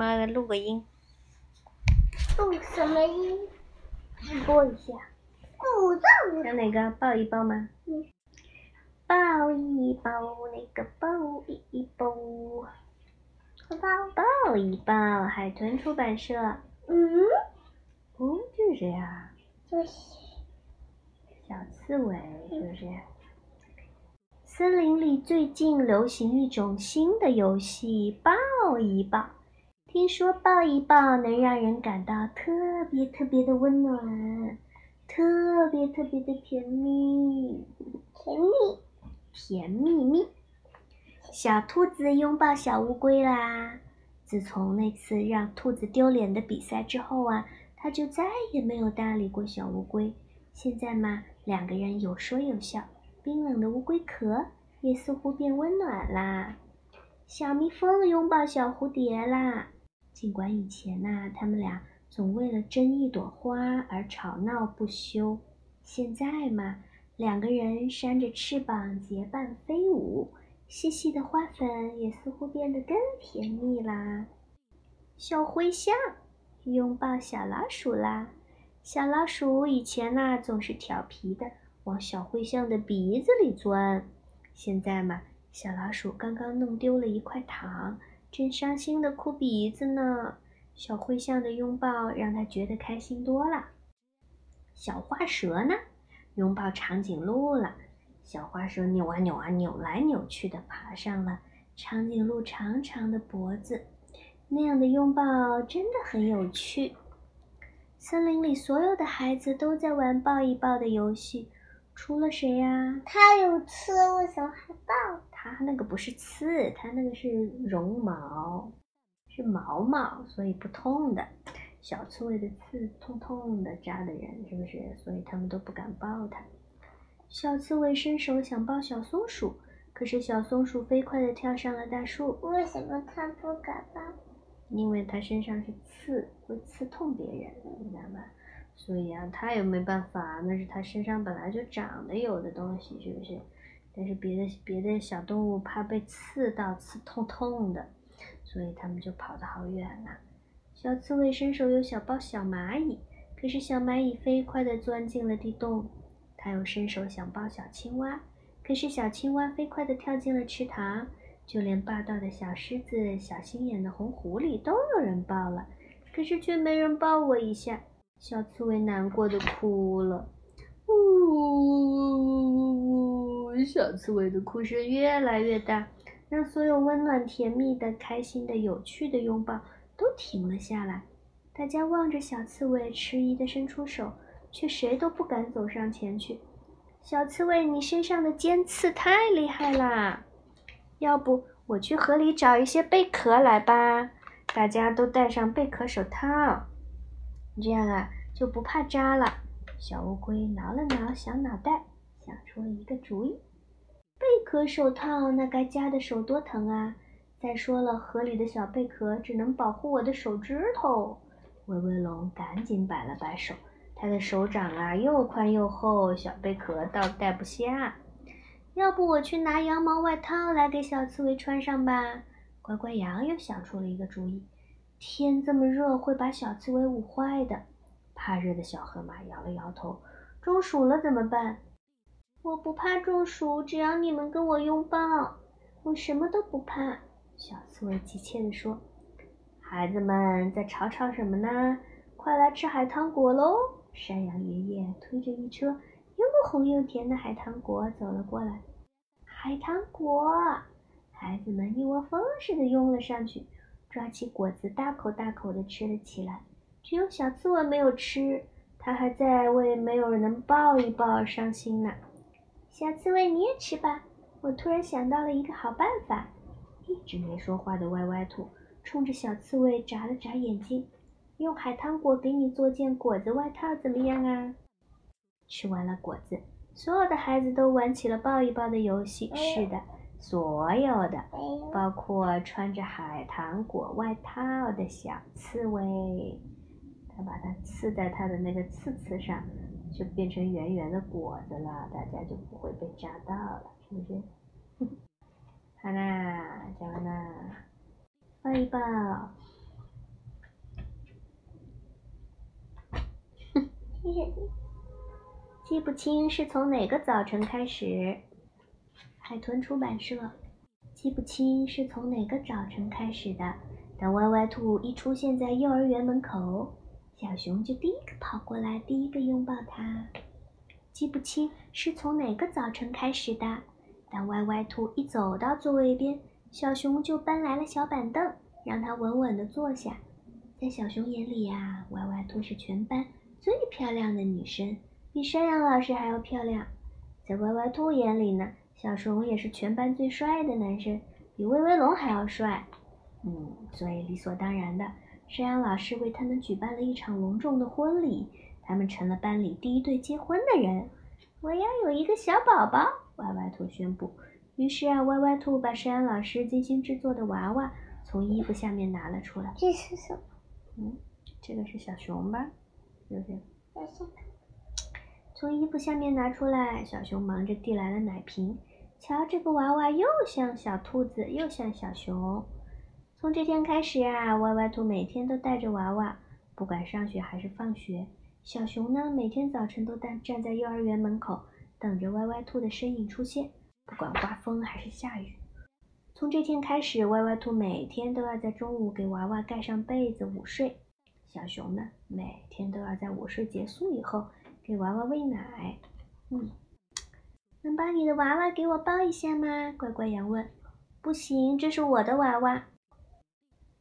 [0.00, 0.82] 妈的录个音，
[2.38, 3.38] 录什么音？
[4.46, 4.94] 播一下。
[5.58, 6.42] 不知道。
[6.42, 7.68] 要哪个抱一抱吗？
[7.84, 8.06] 嗯。
[9.06, 10.10] 抱一抱，
[10.54, 11.06] 那个抱
[11.46, 12.06] 一抱。
[13.68, 14.22] 抱抱。
[14.46, 16.34] 抱一抱，海豚出版社。
[16.88, 17.20] 嗯。
[18.16, 19.30] 哦，就是呀。
[19.70, 19.90] 就是。
[21.46, 22.16] 小刺猬，
[22.48, 22.86] 是不是？
[24.46, 29.26] 森林里最近流行一种新的游戏——抱一抱。
[29.92, 32.52] 听说抱一抱能让人感到特
[32.92, 34.56] 别特别的温暖，
[35.08, 37.66] 特别特别的甜蜜，
[38.14, 38.48] 甜蜜，
[39.32, 40.28] 甜蜜蜜。
[41.32, 43.80] 小兔子拥抱小乌龟啦！
[44.24, 47.44] 自从那次让兔子丢脸的比赛之后啊，
[47.76, 48.22] 它就再
[48.52, 50.14] 也没有搭理过小乌龟。
[50.52, 52.80] 现在嘛，两个人有说有笑。
[53.24, 54.46] 冰冷的乌龟壳
[54.82, 56.56] 也似乎变温暖啦，
[57.26, 59.66] 小蜜蜂拥抱小蝴蝶啦。
[60.20, 65.38] 尽管以前呐，他们俩总为了争一朵花而吵闹不休，
[65.82, 66.84] 现在嘛，
[67.16, 70.30] 两个人扇着翅膀结伴飞舞，
[70.68, 74.26] 细细的花粉也似乎变得更甜蜜啦。
[75.16, 75.94] 小灰象
[76.64, 78.28] 拥抱小老鼠啦，
[78.82, 81.50] 小老鼠以前呐总是调皮的。
[81.84, 84.06] 往小灰象的鼻子里钻，
[84.52, 87.98] 现在嘛，小老鼠刚刚弄丢了一块糖，
[88.30, 90.36] 正伤心的哭鼻子呢。
[90.74, 93.66] 小灰象的拥抱让它觉得开心多了。
[94.74, 95.74] 小花蛇呢，
[96.36, 97.74] 拥抱长颈鹿了。
[98.22, 101.40] 小花蛇扭啊扭啊扭来扭去的爬上了
[101.76, 103.84] 长颈鹿长长的脖子，
[104.48, 106.94] 那样的拥抱真的很有趣。
[107.98, 111.48] 森林里所有的孩子都在玩抱一抱的游戏。
[111.94, 113.00] 除了谁呀？
[113.04, 115.20] 它有刺，为什么还抱？
[115.42, 118.70] 它那个不是刺，它那个是绒毛，
[119.26, 121.26] 是毛毛，所以不痛的。
[121.80, 124.94] 小刺猬的刺痛痛的，扎的人是不是？
[124.98, 126.42] 所以他们都不敢抱它。
[127.30, 129.54] 小刺猬伸手想抱小松鼠，
[129.94, 132.38] 可是小松鼠飞快地跳上了大树。
[132.42, 134.02] 为什么它不敢抱？
[134.68, 137.50] 因为它身上是刺，会刺痛别人，
[137.80, 138.22] 你知道吗？
[138.76, 143.40] 所以啊，它也没办法，那是它身上本来就长的有的东西，是不是？
[143.94, 147.86] 但是别的别的小动物怕被刺到，刺痛痛的，
[148.44, 150.10] 所以它们就跑得好远了。
[150.74, 152.98] 小刺猬伸手又想抱小蚂蚁，
[153.40, 155.86] 可是小蚂蚁飞快地钻进了地洞。
[156.36, 158.20] 它又伸手想抱小青蛙，
[158.62, 161.06] 可是小青蛙飞快地跳进了池塘。
[161.46, 165.66] 就连霸道的小狮子、小心眼的红狐狸都有人抱了，
[166.14, 167.80] 可是却没人抱我一下。
[168.20, 170.28] 小刺猬难过的哭了，
[170.86, 171.74] 呜呜呜
[172.04, 172.69] 呜呜！
[173.64, 175.86] 小刺猬的哭声越来越大，
[176.28, 179.60] 让所有温暖、甜蜜的、开心的、有趣的拥抱
[179.96, 181.02] 都停了下来。
[181.52, 184.12] 大家望着小刺猬，迟疑的伸出手，
[184.50, 186.40] 却谁都不敢走上前去。
[187.02, 190.24] 小刺猬，你身上的尖刺太厉害啦！
[190.98, 194.10] 要不我去河里找一些贝壳来吧？
[194.54, 196.66] 大家都戴上贝壳手套。
[197.60, 199.26] 这样啊，就不怕扎了。
[199.78, 201.84] 小乌龟挠了挠小脑袋，
[202.30, 203.30] 想出了一个主意：
[204.16, 206.94] 贝壳手套那该夹的手多疼啊！
[207.40, 211.20] 再说了，河里的小贝壳只能保护我的手指头。
[211.66, 213.52] 威威龙赶紧摆了摆手，
[213.96, 217.96] 他的手掌啊又宽又厚，小贝壳倒戴不下。
[218.74, 222.22] 要不我去拿羊毛外套来给小刺猬穿上吧？
[222.62, 224.46] 乖乖羊又想出了一个主意。
[225.00, 227.60] 天这么热，会把小刺猬捂坏的。
[228.14, 230.00] 怕热的小河马摇了摇头。
[230.42, 231.58] 中暑了怎么办？
[232.42, 234.98] 我不怕中暑，只要你们跟我拥抱，
[235.82, 236.98] 我什么都不怕。
[237.36, 238.78] 小刺猬急切地说
[239.60, 241.78] ：“孩子们在吵吵什么呢？
[242.16, 243.54] 快来吃海棠果喽！”
[243.92, 248.62] 山羊爷爷推着一车又红又甜的海棠果走了过来。
[249.22, 250.32] 海棠果，
[251.12, 253.46] 孩子们一窝蜂似的拥了上去。
[253.90, 256.40] 抓起果子，大口大口地吃了起来。
[256.82, 258.42] 只有小刺猬没有吃，
[258.78, 261.92] 它还在为没有人能抱一抱而伤心呢。
[262.70, 264.04] 小刺猬，你也吃吧！
[264.40, 266.28] 我突然想到了一个好办法。
[266.86, 268.48] 一直没说话的歪歪兔
[268.82, 270.88] 冲着小刺猬眨了眨眼睛，
[271.36, 274.54] 用海棠果给你做件果子外套，怎么样啊？
[275.46, 276.38] 吃完了果子，
[276.74, 279.30] 所有的孩子都玩起了抱一抱的游戏。
[279.34, 279.80] 是的。
[280.18, 281.22] 所有的，
[281.72, 286.38] 包括穿着海棠果外套的小刺猬，
[287.08, 289.42] 它把它刺在它的那个刺刺上，
[289.92, 294.22] 就变成圆圆的果子了，大家就不会被扎到了，是不是？
[295.82, 297.66] 好啦，讲完啦，
[298.42, 298.78] 抱一抱，
[304.02, 304.50] 谢谢你。
[305.68, 308.16] 记不清是从哪个早晨开始，
[309.18, 310.30] 海豚出版社。
[310.92, 313.54] 记不清是从哪个早晨开始的，
[313.98, 316.74] 当歪歪兔一出现在幼儿园门口，
[317.20, 320.06] 小熊就第一个跑过来，第一个拥抱它。
[320.90, 323.58] 记不清是从哪个早晨开始的。
[324.10, 326.18] 当歪歪兔一走到座位边，
[326.50, 328.32] 小熊就搬来了小板凳，
[328.64, 329.98] 让它稳稳地坐下。
[330.58, 333.04] 在小熊眼里呀，歪歪兔是全班
[333.38, 334.78] 最漂亮的女生，
[335.12, 336.66] 比山羊老师还要漂亮。
[337.28, 340.98] 在歪歪兔眼里呢，小熊也是全班最帅的男生，
[341.36, 342.64] 比威威龙还要帅。
[343.22, 344.90] 嗯，所以理所当然的，
[345.30, 348.26] 山羊老师为他们举办了一场隆重的婚礼，
[348.62, 350.90] 他们成了班里第一对结婚的人。
[351.40, 352.84] 我要有一个小宝宝，
[353.14, 354.12] 歪歪兔宣布。
[354.56, 357.72] 于是啊，歪歪兔把山羊老师精心制作的娃娃
[358.02, 359.54] 从衣服下面拿了出来。
[359.56, 360.20] 这是什么？
[360.78, 360.96] 嗯，
[361.40, 362.50] 这个是小熊吧？
[363.08, 363.38] 是不是？
[363.74, 364.24] 我想看。
[365.36, 368.58] 从衣服下面拿出来，小熊忙着递来了奶瓶。
[368.98, 372.44] 瞧，这个娃娃又像小兔子，又像小熊。
[373.20, 376.18] 从这天开始啊，歪歪兔每天都带着娃娃，
[376.54, 378.06] 不管上学还是放学。
[378.42, 381.38] 小熊呢，每天早晨都站站在幼儿园门口，
[381.78, 383.50] 等着歪歪兔的身影出现，
[383.84, 385.34] 不管刮风还是下雨。
[386.14, 390.78] 从这天开始，歪歪兔每天都要在中午给娃娃盖上被子午睡。
[391.26, 394.24] 小熊呢，每天都要在午睡结束以后
[394.64, 395.76] 给娃娃喂奶。
[396.30, 396.50] 嗯，
[397.60, 399.74] 能把你的娃娃给我抱一下吗？
[399.76, 400.48] 乖乖羊问。
[401.02, 402.64] 不行，这是我的娃娃。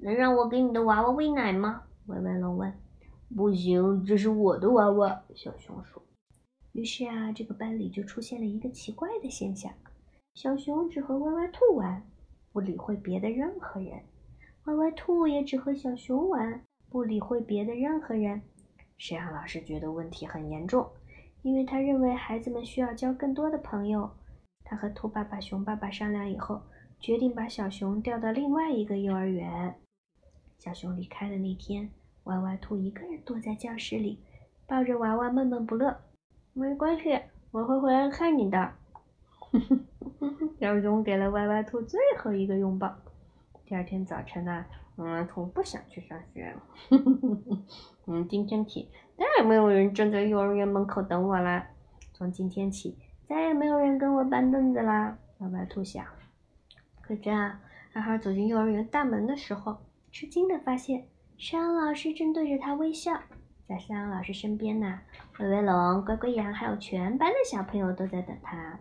[0.01, 1.83] 能让我给你的娃娃喂奶吗？
[2.05, 2.73] 歪歪龙问。
[3.35, 5.23] 不行，这是我的娃娃。
[5.35, 6.01] 小熊说。
[6.71, 9.69] 于是啊，这个班里就出现了一个奇怪的现象：
[10.33, 12.01] 小熊只和歪歪兔玩，
[12.53, 13.99] 不理会别的任何人；
[14.63, 18.41] 歪歪兔也只和小熊玩，不理会别的任何人。
[18.97, 20.89] 山羊老师觉得问题很严重，
[21.41, 24.09] 因为他认为孩子们需要交更多的朋友。
[24.63, 26.61] 他和兔爸爸、熊爸爸商量以后，
[26.99, 29.75] 决定把小熊调到另外一个幼儿园。
[30.59, 31.89] 小熊离开的那天，
[32.25, 34.19] 歪歪兔一个人躲在教室里，
[34.67, 35.97] 抱着娃娃闷闷不乐。
[36.51, 37.17] 没关系，
[37.51, 38.73] 我会回来看你的。
[40.59, 42.93] 小熊给了歪歪兔最后一个拥抱。
[43.65, 44.65] 第二天早晨呢，
[44.97, 46.53] 歪歪兔不想去上学。
[48.05, 51.69] 嗯，今天起再也没有人站在幼儿园门口等我啦。
[52.11, 52.97] 从今天起，
[53.29, 55.17] 再也没有人跟我搬凳子啦。
[55.37, 56.05] 歪歪兔想。
[56.99, 57.57] 可这样，
[57.93, 59.77] 哈哈走进幼儿园大门的时候，
[60.11, 61.07] 吃惊的发现
[61.37, 63.11] 山羊老师正对着他微笑。
[63.67, 64.99] 在山羊老师身边呢，
[65.39, 68.79] 威威龙、乖乖羊还有全班的小朋友都在等他。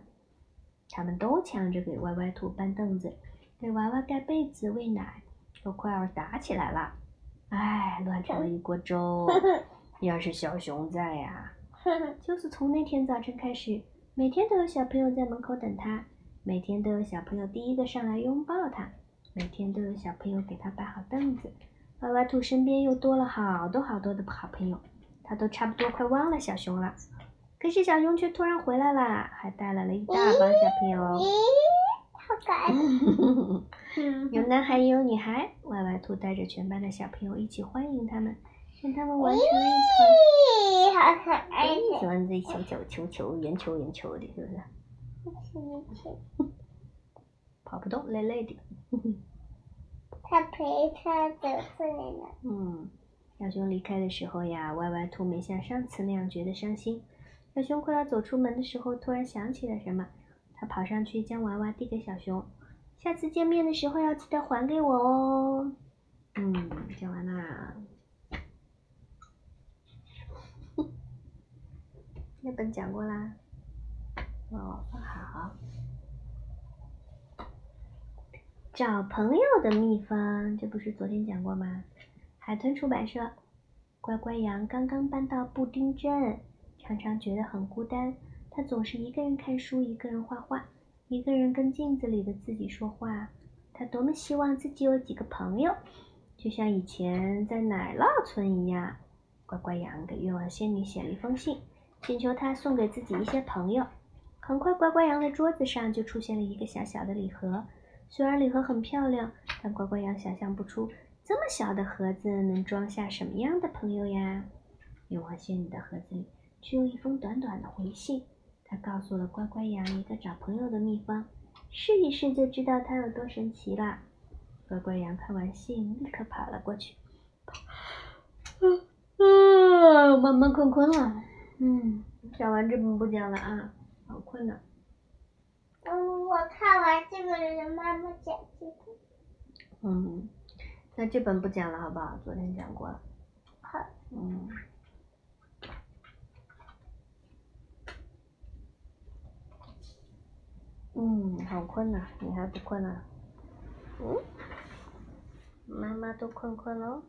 [0.91, 3.15] 他们都抢着给歪歪兔搬凳子，
[3.61, 5.23] 给娃娃盖被子、喂奶，
[5.63, 6.95] 都快要打起来了。
[7.51, 9.27] 唉，乱成了一锅粥。
[10.01, 11.53] 要是小熊在呀，
[12.23, 13.83] 就是从那天早晨开始，
[14.15, 16.05] 每天都有小朋友在门口等他，
[16.43, 18.91] 每天都有小朋友第一个上来拥抱他，
[19.39, 21.49] 每天都有小朋友给他摆好凳子。
[22.01, 24.77] 歪歪兔身边又多了好多好多的好朋友，
[25.23, 26.93] 他都差不多快忘了小熊了。
[27.61, 31.01] 可是小熊却突然回来了，还带来了一大帮小朋友。
[31.21, 31.25] 咦，
[32.13, 32.73] 好可爱。
[34.33, 38.35] 有男孩也有女孩，歪歪兔带着全班的小朋友一起欢迎他们，
[38.83, 41.77] 让他们完成了一咦，好可爱团。
[41.77, 42.09] 喜的。
[42.09, 44.43] 欢这小小球球、圆球圆球的，是
[45.61, 46.09] 不是？
[47.65, 48.57] 跑不动，累累的。
[50.29, 52.35] 他陪他走出来了。
[52.43, 52.91] 嗯，
[53.39, 57.03] 小熊离开的时候呀，歪歪兔没像上次那样觉得伤心。
[57.55, 60.07] 小熊快要走出门的时候，突然想起了什么，
[60.55, 62.45] 他跑上去将娃娃递给小熊。
[62.99, 65.73] 下次见面的时候要记得还给我哦。
[66.35, 67.75] 嗯，讲完啦。
[72.43, 73.33] 那本讲过啦。
[74.51, 75.57] 哦，放好。
[78.79, 81.83] 找朋友的秘方，这不是昨天讲过吗？
[82.39, 83.29] 海豚出版社。
[84.01, 86.39] 乖乖羊刚刚搬到布丁镇，
[86.79, 88.15] 常常觉得很孤单。
[88.53, 90.65] 他总是一个人看书，一个人画画，
[91.09, 93.29] 一个人跟镜子里的自己说话。
[93.75, 95.75] 他多么希望自己有几个朋友，
[96.37, 98.95] 就像以前在奶酪村一样。
[99.45, 101.59] 乖乖羊给愿望仙女写了一封信，
[102.03, 103.85] 请求她送给自己一些朋友。
[104.39, 107.65] 很快，乖乖羊的桌子上就出现了一个小小的礼盒。
[108.09, 109.31] 虽然礼盒很漂亮，
[109.63, 110.91] 但乖乖羊想象不出
[111.25, 114.45] 这么小的盒子能装下什么样的朋友呀。
[115.09, 116.27] 女王仙女的盒子里
[116.61, 118.25] 只有一封短短的回信，
[118.65, 121.25] 她告诉了乖乖羊一个找朋友的秘方，
[121.71, 124.03] 试一试就知道它有多神奇啦。
[124.69, 126.95] 乖乖羊看完信，立刻跑了过去。
[128.61, 128.81] 嗯
[129.19, 131.23] 嗯，慢慢困困了。
[131.59, 132.05] 嗯，
[132.39, 133.73] 讲完这本不讲了啊，
[134.07, 134.61] 好困了。
[135.97, 138.75] 我看完这个人，妈妈讲这个。
[139.83, 140.29] 嗯，
[140.97, 142.19] 那这本不讲了，好不好？
[142.25, 143.01] 昨天讲过了。
[143.61, 143.79] 好。
[144.11, 144.49] 嗯。
[150.95, 153.03] 嗯，好困呐，你还不困啊？
[154.01, 154.23] 嗯。
[155.67, 157.03] 妈妈都困困喽。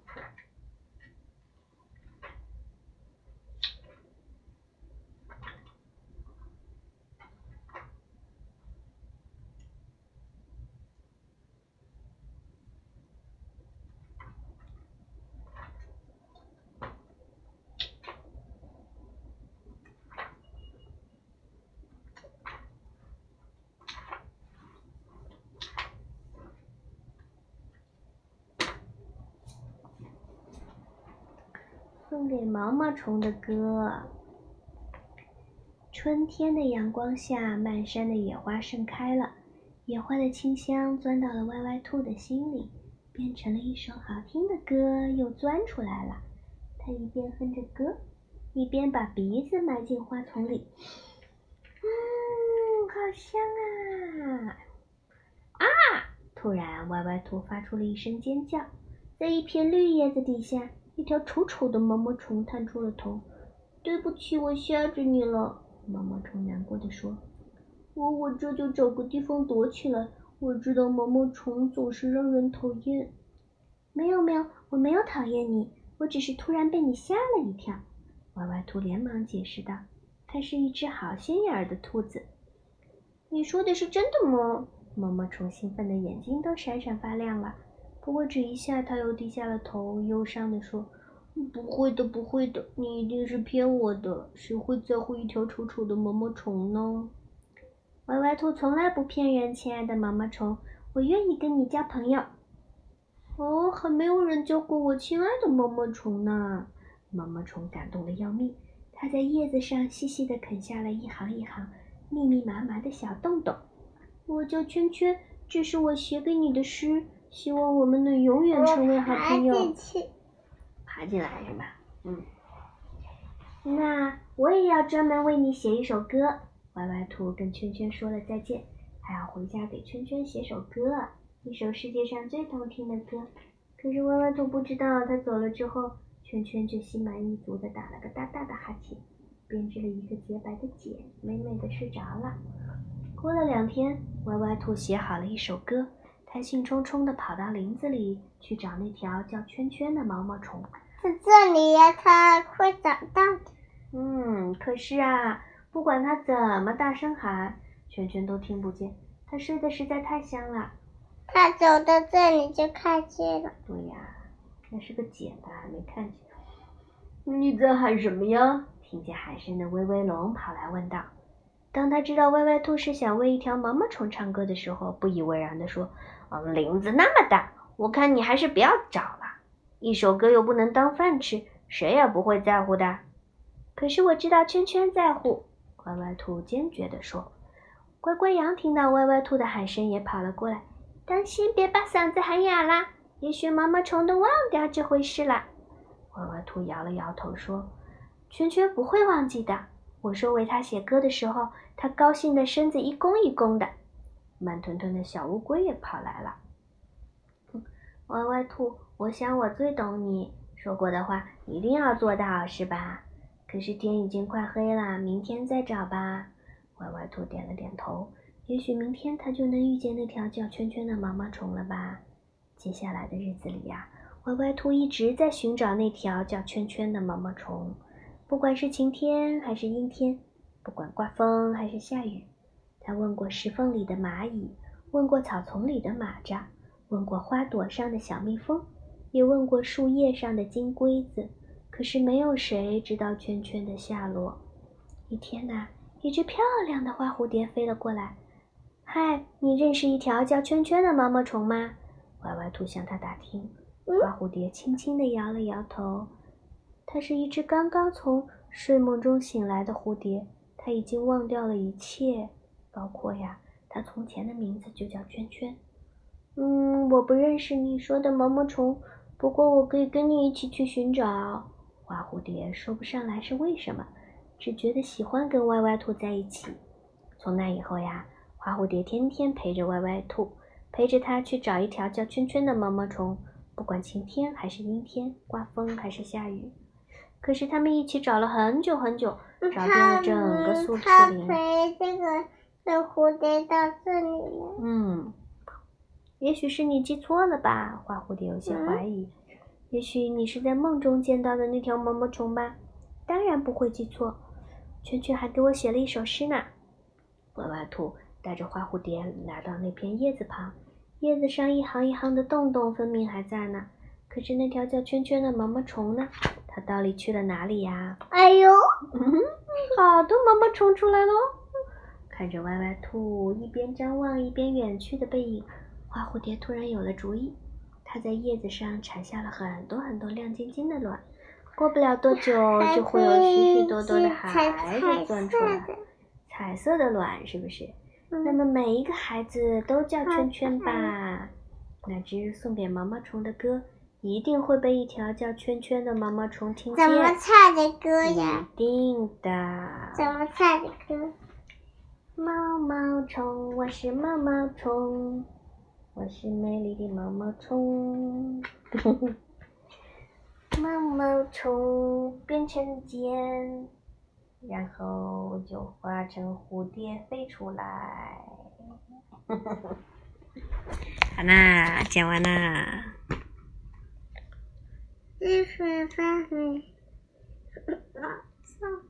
[32.09, 34.01] 送给毛毛虫的歌。
[35.91, 39.29] 春天的阳光下，漫山的野花盛开了，
[39.85, 42.67] 野花的清香钻到了歪歪兔的心里，
[43.11, 46.15] 变成了一首好听的歌，又钻出来了。
[46.79, 47.95] 它一边哼着歌，
[48.53, 50.65] 一边把鼻子埋进花丛里。
[51.61, 53.39] 嗯，好香
[54.25, 54.57] 啊！
[55.59, 55.65] 啊！
[56.33, 58.59] 突然，歪歪兔发出了一声尖叫，
[59.19, 60.71] 在一片绿叶子底下。
[60.99, 63.21] 一条丑丑的毛毛虫探出了头。
[63.81, 67.17] “对不起，我吓着你了。”毛毛虫难过的说。
[67.95, 70.09] “我我这就找个地方躲起来。
[70.39, 73.13] 我知道毛毛虫总是让人讨厌。
[73.93, 77.73] ”“没有没有，我没有讨厌你，我只是突然被你吓了一跳。”
[78.35, 79.73] 歪歪兔连忙解释道。
[80.27, 82.21] “它是一只好心眼儿的兔子。
[83.31, 87.55] ”“你说的是真的吗？”毛毛虫兴奋的眼睛都闪闪发亮了。
[88.09, 90.83] 不过这一下，他又低下了头，忧伤地说
[91.53, 94.31] ：“不会的，不会的，你一定是骗我的。
[94.33, 97.07] 谁会在乎一条丑丑的毛毛虫呢？”
[98.07, 100.57] 歪歪兔从来不骗人，亲爱的毛毛虫，
[100.93, 102.19] 我愿意跟你交朋友。
[103.37, 106.65] 哦，还没有人教过我亲爱的毛毛虫呢。
[107.11, 108.55] 毛毛虫感动的要命，
[108.91, 111.69] 它在叶子上细细地啃下了一行一行
[112.09, 113.53] 密密麻麻的小洞洞。
[114.25, 115.15] 我叫圈圈，
[115.47, 117.03] 这是我写给你的诗。
[117.29, 119.53] 希望我们能永远成为好朋友。
[119.53, 120.09] 爬进去，
[120.85, 121.75] 爬进来是吧？
[122.03, 122.21] 嗯。
[123.63, 126.39] 那我也要专门为你写一首歌。
[126.73, 128.63] 歪歪兔跟圈圈说了再见，
[129.01, 130.79] 还要回家给圈圈写首歌，
[131.43, 133.21] 一首世界上最动听的歌。
[133.77, 135.91] 可是歪歪兔不知道，他走了之后，
[136.23, 138.97] 圈圈就心满意足的打了个大大的哈欠，
[139.47, 142.33] 编织了一个洁白的茧，美美的睡着了。
[143.15, 145.85] 过了两天，歪歪兔写好了一首歌。
[146.31, 150.63] 他兴冲冲地跑到林子里去找那条叫圈圈的毛毛虫，
[151.01, 153.51] 在这里呀，它会长大的。
[153.93, 157.59] 嗯，可是啊，不管它怎么大声喊，
[157.89, 158.93] 圈圈都听不见。
[159.25, 160.71] 它睡得实在太香了。
[161.25, 163.51] 它走到这里就看见了。
[163.65, 163.95] 对呀，
[164.69, 166.13] 那是个茧，吧还没看见。
[167.23, 168.65] 你在喊什么呀？
[168.83, 171.01] 听见喊声的威威龙跑来问道。
[171.71, 175.89] 当他知道歪歪兔是想为一条毛毛虫唱歌的时候，不以为然地说。
[176.29, 179.37] 嗯，林子那么大，我看你还是不要找了。
[179.79, 182.99] 一首歌又不能当饭吃，谁也不会在乎的。
[183.75, 185.45] 可是我知道圈圈在乎。
[185.85, 187.31] 歪歪兔坚决地说。
[188.01, 190.61] 乖乖羊听到歪歪兔的喊声，也跑了过来。
[191.05, 192.87] 当心，别把嗓子喊哑了。
[193.19, 195.43] 也许毛毛虫都忘掉这回事了。
[196.15, 197.67] 歪歪兔摇了摇头说
[198.29, 199.59] ：“圈圈不会忘记的。
[200.01, 203.67] 我说为他写歌的时候，他高兴的身子一弓一弓的。”
[204.39, 206.35] 慢吞吞的小乌龟也跑来了。
[208.07, 213.03] 歪歪兔，我想我最懂你说过的话，一定要做到，是吧？
[213.47, 216.27] 可是天已经快黑了，明天再找吧。
[216.77, 218.11] 歪歪兔点了点头。
[218.45, 221.99] 也许明天它就能遇见那条叫圈圈的毛毛虫了吧？
[222.55, 223.87] 接下来的日子里呀，
[224.23, 227.75] 歪歪兔一直在寻找那条叫圈圈的毛毛虫，
[228.29, 230.19] 不管是晴天还是阴天，
[230.61, 232.23] 不管刮风还是下雨。
[232.79, 234.55] 他问过石缝里的蚂蚁，
[234.91, 236.39] 问过草丛里的蚂蚱，
[236.89, 238.63] 问过花朵上的小蜜蜂，
[239.09, 241.27] 也问过树叶上的金龟子，
[241.71, 244.39] 可是没有谁知道圈圈的下落。
[245.07, 245.67] 一天呐，
[246.03, 248.15] 一只漂亮的花蝴蝶飞了过来。
[248.85, 251.71] “嗨，你认识一条叫圈圈的毛毛虫吗？”
[252.21, 253.49] 歪歪兔向他打听。
[253.85, 256.05] 花蝴蝶轻轻地摇了摇头。
[256.91, 260.25] 它是一只刚刚从睡梦中醒来的蝴蝶，
[260.57, 262.27] 它已经忘掉了一切。
[262.71, 265.55] 包括呀，它从前的名字就叫圈圈。
[266.35, 268.75] 嗯，我不认识你说的毛毛虫，
[269.19, 271.05] 不过我可以跟你一起去寻找。
[271.83, 273.85] 花蝴蝶说不上来是为什么，
[274.39, 276.51] 只觉得喜欢跟歪歪兔在一起。
[277.19, 278.03] 从那以后呀，
[278.35, 280.31] 花蝴蝶天天陪着歪歪兔，
[280.71, 283.15] 陪着它去找一条叫圈圈的毛毛虫，
[283.53, 286.51] 不管晴天还是阴天，刮风还是下雨。
[287.21, 291.27] 可是他们一起找了很久很久，找遍了整个苏嗯他赤林。
[291.27, 292.05] 陪这个
[292.65, 294.55] 这蝴蝶到这里了。
[294.61, 295.13] 嗯，
[296.19, 297.81] 也许是你记错了吧？
[297.85, 299.09] 花蝴蝶有些怀疑。
[299.69, 302.55] 也许你是在梦中见到的那条毛毛虫吧？
[303.05, 304.15] 当然不会记错。
[304.83, 306.41] 圈圈还给我写了一首诗呢。
[307.35, 310.51] 歪歪兔带着花蝴蝶来到那片叶子旁，
[310.99, 313.67] 叶子上一行一行的洞洞分明还在呢。
[314.09, 316.07] 可是那条叫圈圈的毛毛虫呢？
[316.47, 317.95] 它到底去了哪里呀？
[318.09, 318.49] 哎呦，
[318.93, 319.01] 嗯，
[319.77, 321.13] 好多毛毛虫出来喽！
[322.09, 325.43] 看着歪歪兔一边张望一边远去的背影，
[325.87, 327.33] 花蝴蝶突然有了主意。
[327.85, 330.99] 它在叶子上产下了很多很多亮晶晶的卵，
[331.55, 332.33] 过不了多久
[332.75, 335.65] 就会有许许多多的孩子钻出来，
[336.29, 337.69] 彩色的卵是不是？
[338.09, 341.29] 那么每一个孩子都叫圈圈吧。
[341.87, 343.61] 那只送给毛毛虫的歌
[344.01, 346.87] 一定会被一条叫圈圈的毛毛虫听见。
[346.87, 348.47] 怎么唱的歌呀？
[348.55, 349.29] 一定的。
[349.93, 351.11] 怎么唱的歌？
[352.15, 355.25] 毛毛虫，我是毛毛虫，
[355.95, 358.41] 我是美丽的毛毛虫。
[360.61, 363.67] 毛毛虫变成茧，
[364.47, 368.23] 然后就化成蝴蝶飞出来。
[371.17, 372.85] 好啦，讲完啦。
[375.19, 376.63] 日水发回。